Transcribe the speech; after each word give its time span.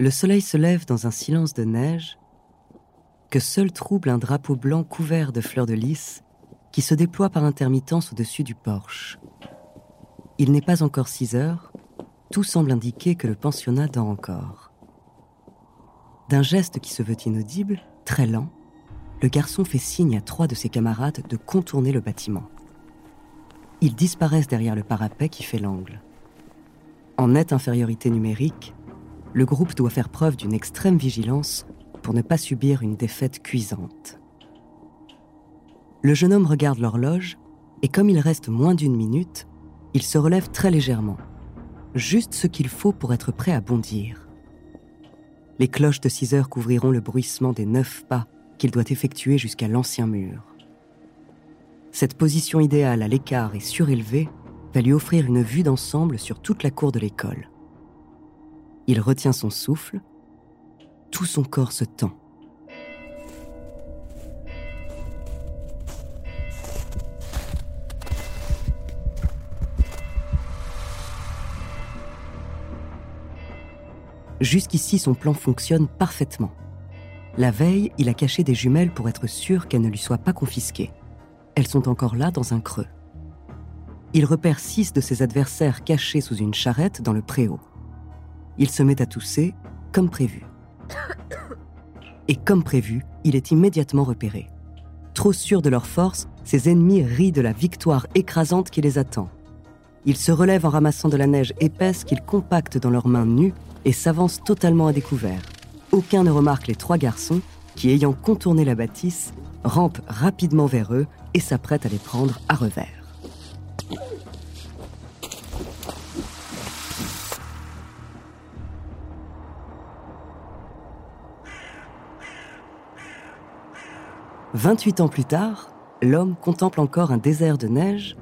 Le 0.00 0.10
soleil 0.12 0.40
se 0.40 0.56
lève 0.56 0.86
dans 0.86 1.08
un 1.08 1.10
silence 1.10 1.54
de 1.54 1.64
neige 1.64 2.18
que 3.30 3.40
seul 3.40 3.72
trouble 3.72 4.10
un 4.10 4.18
drapeau 4.18 4.54
blanc 4.54 4.84
couvert 4.84 5.32
de 5.32 5.40
fleurs 5.40 5.66
de 5.66 5.74
lys 5.74 6.22
qui 6.70 6.82
se 6.82 6.94
déploie 6.94 7.30
par 7.30 7.42
intermittence 7.42 8.12
au-dessus 8.12 8.44
du 8.44 8.54
porche. 8.54 9.18
Il 10.38 10.52
n'est 10.52 10.62
pas 10.62 10.84
encore 10.84 11.08
6 11.08 11.34
heures, 11.34 11.72
tout 12.30 12.44
semble 12.44 12.70
indiquer 12.70 13.16
que 13.16 13.26
le 13.26 13.34
pensionnat 13.34 13.88
dort 13.88 14.06
encore. 14.06 14.70
D'un 16.28 16.42
geste 16.42 16.78
qui 16.78 16.92
se 16.92 17.02
veut 17.02 17.16
inaudible, 17.26 17.80
très 18.04 18.26
lent, 18.26 18.50
le 19.20 19.28
garçon 19.28 19.64
fait 19.64 19.78
signe 19.78 20.16
à 20.16 20.20
trois 20.20 20.46
de 20.46 20.54
ses 20.54 20.68
camarades 20.68 21.26
de 21.28 21.36
contourner 21.36 21.90
le 21.90 22.00
bâtiment. 22.00 22.48
Ils 23.80 23.96
disparaissent 23.96 24.46
derrière 24.46 24.76
le 24.76 24.84
parapet 24.84 25.28
qui 25.28 25.42
fait 25.42 25.58
l'angle. 25.58 26.00
En 27.16 27.28
nette 27.28 27.52
infériorité 27.52 28.10
numérique, 28.10 28.74
le 29.32 29.44
groupe 29.44 29.74
doit 29.74 29.90
faire 29.90 30.08
preuve 30.08 30.36
d'une 30.36 30.52
extrême 30.52 30.96
vigilance 30.96 31.66
pour 32.02 32.14
ne 32.14 32.22
pas 32.22 32.38
subir 32.38 32.82
une 32.82 32.96
défaite 32.96 33.42
cuisante. 33.42 34.18
Le 36.02 36.14
jeune 36.14 36.32
homme 36.32 36.46
regarde 36.46 36.78
l'horloge 36.78 37.38
et 37.82 37.88
comme 37.88 38.08
il 38.08 38.18
reste 38.18 38.48
moins 38.48 38.74
d'une 38.74 38.96
minute, 38.96 39.46
il 39.94 40.02
se 40.02 40.18
relève 40.18 40.50
très 40.50 40.70
légèrement, 40.70 41.16
juste 41.94 42.34
ce 42.34 42.46
qu'il 42.46 42.68
faut 42.68 42.92
pour 42.92 43.12
être 43.12 43.32
prêt 43.32 43.52
à 43.52 43.60
bondir. 43.60 44.28
Les 45.58 45.68
cloches 45.68 46.00
de 46.00 46.08
6 46.08 46.34
heures 46.34 46.48
couvriront 46.48 46.90
le 46.90 47.00
bruissement 47.00 47.52
des 47.52 47.66
neuf 47.66 48.04
pas 48.08 48.26
qu'il 48.58 48.70
doit 48.70 48.90
effectuer 48.90 49.38
jusqu'à 49.38 49.68
l'ancien 49.68 50.06
mur. 50.06 50.42
Cette 51.90 52.14
position 52.14 52.60
idéale 52.60 53.02
à 53.02 53.08
l'écart 53.08 53.54
et 53.54 53.60
surélevée 53.60 54.28
va 54.74 54.80
lui 54.80 54.92
offrir 54.92 55.26
une 55.26 55.42
vue 55.42 55.62
d'ensemble 55.62 56.18
sur 56.18 56.40
toute 56.40 56.62
la 56.62 56.70
cour 56.70 56.92
de 56.92 57.00
l'école. 57.00 57.48
Il 58.90 59.00
retient 59.02 59.32
son 59.32 59.50
souffle, 59.50 60.00
tout 61.10 61.26
son 61.26 61.42
corps 61.42 61.72
se 61.72 61.84
tend. 61.84 62.10
Jusqu'ici, 74.40 74.98
son 74.98 75.12
plan 75.12 75.34
fonctionne 75.34 75.86
parfaitement. 75.86 76.52
La 77.36 77.50
veille, 77.50 77.92
il 77.98 78.08
a 78.08 78.14
caché 78.14 78.42
des 78.42 78.54
jumelles 78.54 78.90
pour 78.90 79.10
être 79.10 79.26
sûr 79.26 79.68
qu'elles 79.68 79.82
ne 79.82 79.90
lui 79.90 79.98
soient 79.98 80.16
pas 80.16 80.32
confisquées. 80.32 80.92
Elles 81.56 81.66
sont 81.66 81.90
encore 81.90 82.16
là 82.16 82.30
dans 82.30 82.54
un 82.54 82.60
creux. 82.60 82.86
Il 84.14 84.24
repère 84.24 84.58
six 84.58 84.94
de 84.94 85.02
ses 85.02 85.22
adversaires 85.22 85.84
cachés 85.84 86.22
sous 86.22 86.36
une 86.36 86.54
charrette 86.54 87.02
dans 87.02 87.12
le 87.12 87.20
préau. 87.20 87.60
Il 88.58 88.70
se 88.70 88.82
met 88.82 89.00
à 89.00 89.06
tousser, 89.06 89.54
comme 89.92 90.10
prévu. 90.10 90.44
Et 92.28 92.36
comme 92.36 92.62
prévu, 92.62 93.04
il 93.24 93.36
est 93.36 93.50
immédiatement 93.50 94.04
repéré. 94.04 94.48
Trop 95.14 95.32
sûr 95.32 95.62
de 95.62 95.68
leur 95.68 95.86
force, 95.86 96.28
ses 96.44 96.68
ennemis 96.68 97.02
rient 97.02 97.32
de 97.32 97.40
la 97.40 97.52
victoire 97.52 98.06
écrasante 98.14 98.70
qui 98.70 98.80
les 98.80 98.98
attend. 98.98 99.28
Ils 100.04 100.16
se 100.16 100.32
relèvent 100.32 100.66
en 100.66 100.70
ramassant 100.70 101.08
de 101.08 101.16
la 101.16 101.26
neige 101.26 101.54
épaisse 101.60 102.04
qu'ils 102.04 102.22
compactent 102.22 102.78
dans 102.78 102.90
leurs 102.90 103.08
mains 103.08 103.26
nues 103.26 103.54
et 103.84 103.92
s'avancent 103.92 104.42
totalement 104.42 104.86
à 104.86 104.92
découvert. 104.92 105.42
Aucun 105.92 106.22
ne 106.22 106.30
remarque 106.30 106.66
les 106.66 106.76
trois 106.76 106.98
garçons 106.98 107.40
qui, 107.74 107.90
ayant 107.90 108.12
contourné 108.12 108.64
la 108.64 108.74
bâtisse, 108.74 109.32
rampent 109.64 110.00
rapidement 110.06 110.66
vers 110.66 110.92
eux 110.94 111.06
et 111.34 111.40
s'apprêtent 111.40 111.86
à 111.86 111.88
les 111.88 111.98
prendre 111.98 112.40
à 112.48 112.54
revers. 112.54 112.86
«28 124.58 125.00
ans 125.00 125.08
plus 125.08 125.24
tard, 125.24 125.70
l'homme 126.02 126.34
contemple 126.34 126.80
encore 126.80 127.12
un 127.12 127.16
désert 127.16 127.58
de 127.58 127.68
neige, 127.68 128.16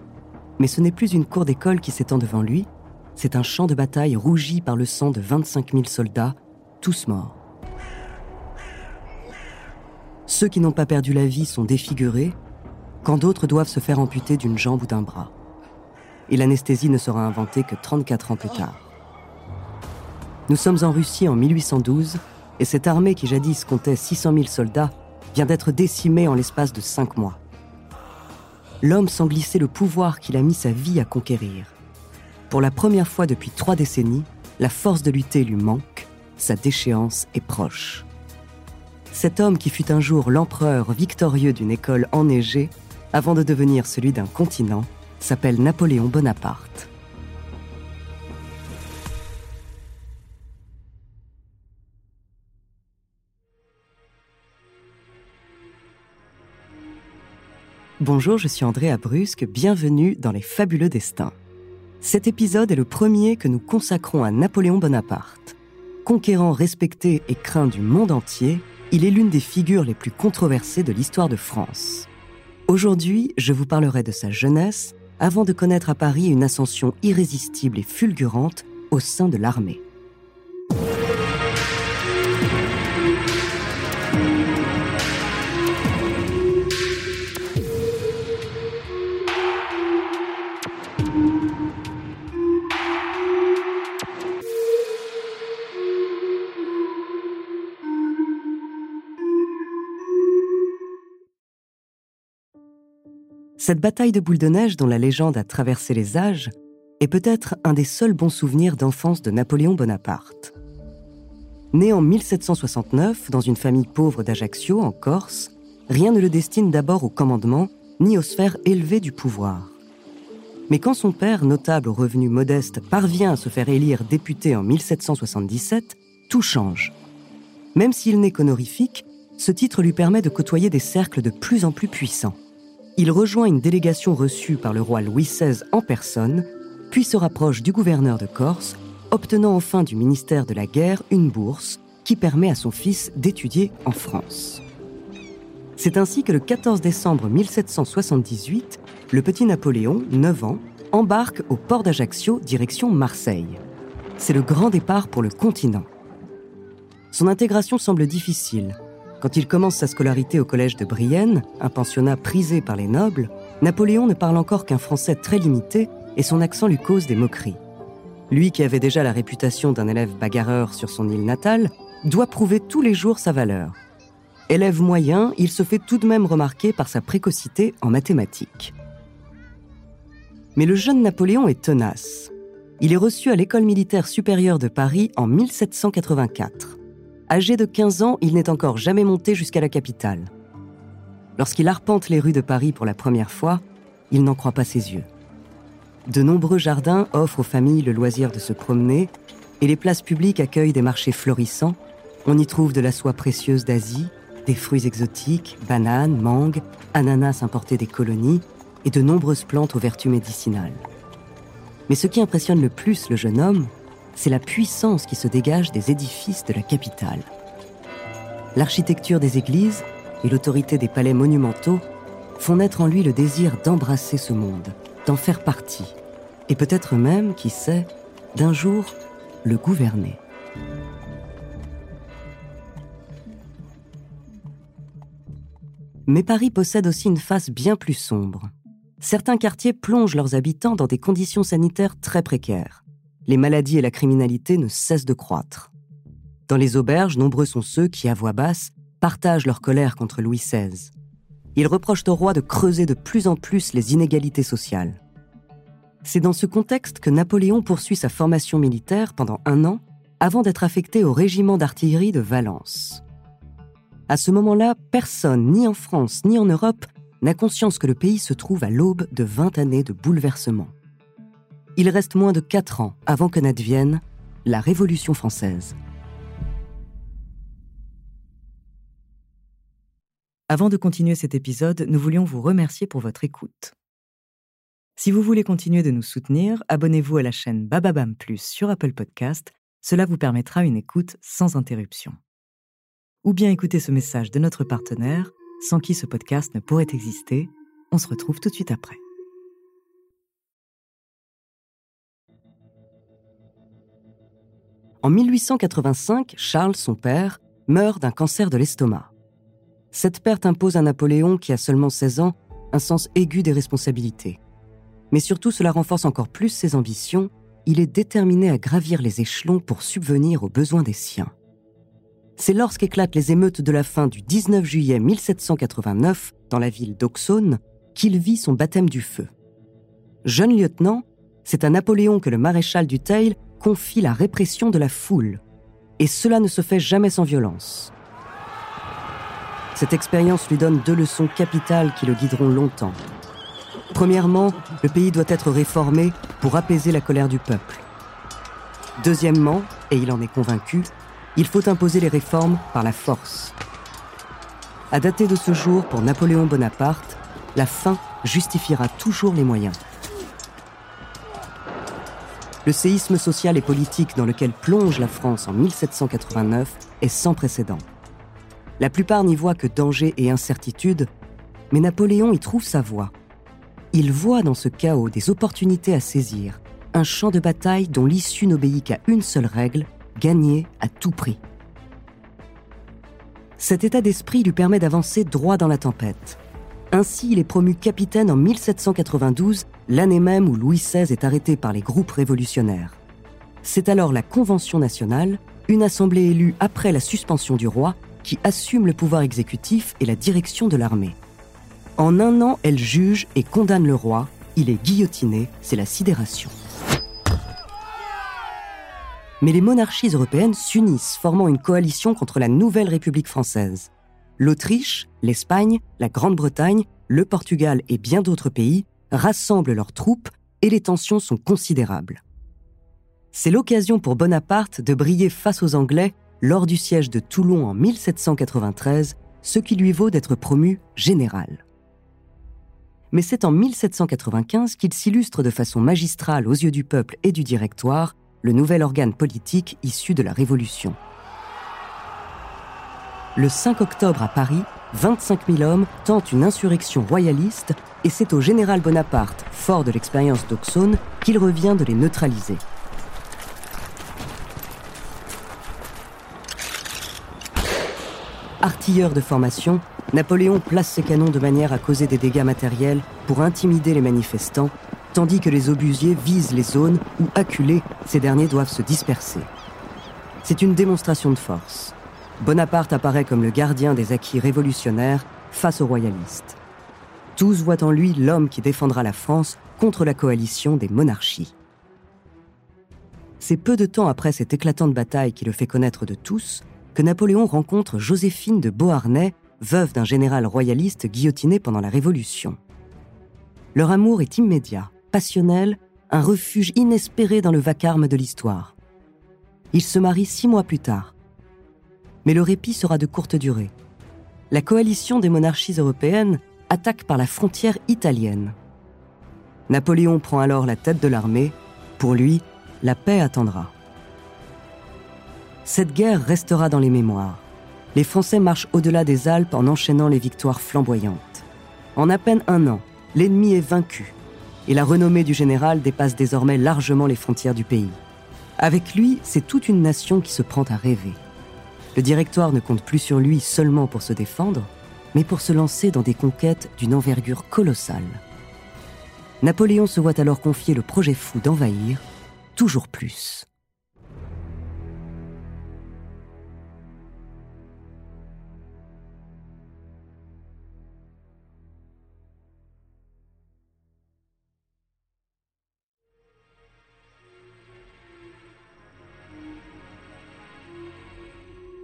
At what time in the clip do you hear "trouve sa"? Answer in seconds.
372.41-372.83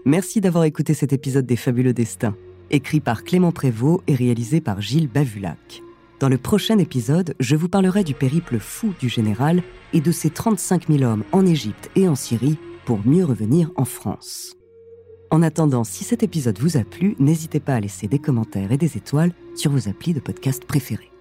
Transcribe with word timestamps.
Merci 0.05 0.41
d'avoir 0.41 0.65
écouté 0.65 0.95
cet 0.95 1.13
épisode 1.13 1.47
des 1.47 1.55
Fabuleux 1.55 1.93
Destins, 1.93 2.35
écrit 2.71 2.99
par 2.99 3.23
Clément 3.23 3.53
Prévost 3.53 4.03
et 4.09 4.17
réalisé 4.17 4.61
par 4.61 4.81
Gilles 4.81 5.09
Bavulac. 5.09 5.81
Dans 6.19 6.29
le 6.29 6.39
prochain 6.39 6.79
épisode, 6.79 7.35
je 7.39 7.55
vous 7.55 7.69
parlerai 7.69 8.03
du 8.03 8.13
périple 8.13 8.59
fou 8.59 8.95
du 8.99 9.09
général 9.09 9.63
et 9.93 10.01
de 10.01 10.11
ses 10.11 10.31
35 10.31 10.89
000 10.89 11.05
hommes 11.05 11.23
en 11.31 11.47
Égypte 11.47 11.89
et 11.95 12.09
en 12.09 12.17
Syrie 12.17 12.59
pour 12.85 13.07
mieux 13.07 13.25
revenir 13.25 13.71
en 13.77 13.85
France. 13.85 14.57
En 15.31 15.41
attendant, 15.41 15.85
si 15.85 16.03
cet 16.03 16.25
épisode 16.25 16.59
vous 16.59 16.77
a 16.77 16.83
plu, 16.83 17.15
n'hésitez 17.21 17.61
pas 17.61 17.75
à 17.75 17.81
laisser 17.81 18.09
des 18.09 18.19
commentaires 18.19 18.73
et 18.73 18.79
des 18.79 18.97
étoiles 18.97 19.33
sur 19.55 19.71
vos 19.71 19.89
applis 19.89 20.15
de 20.15 20.21
podcast 20.21 20.65
préférés. 20.65 21.12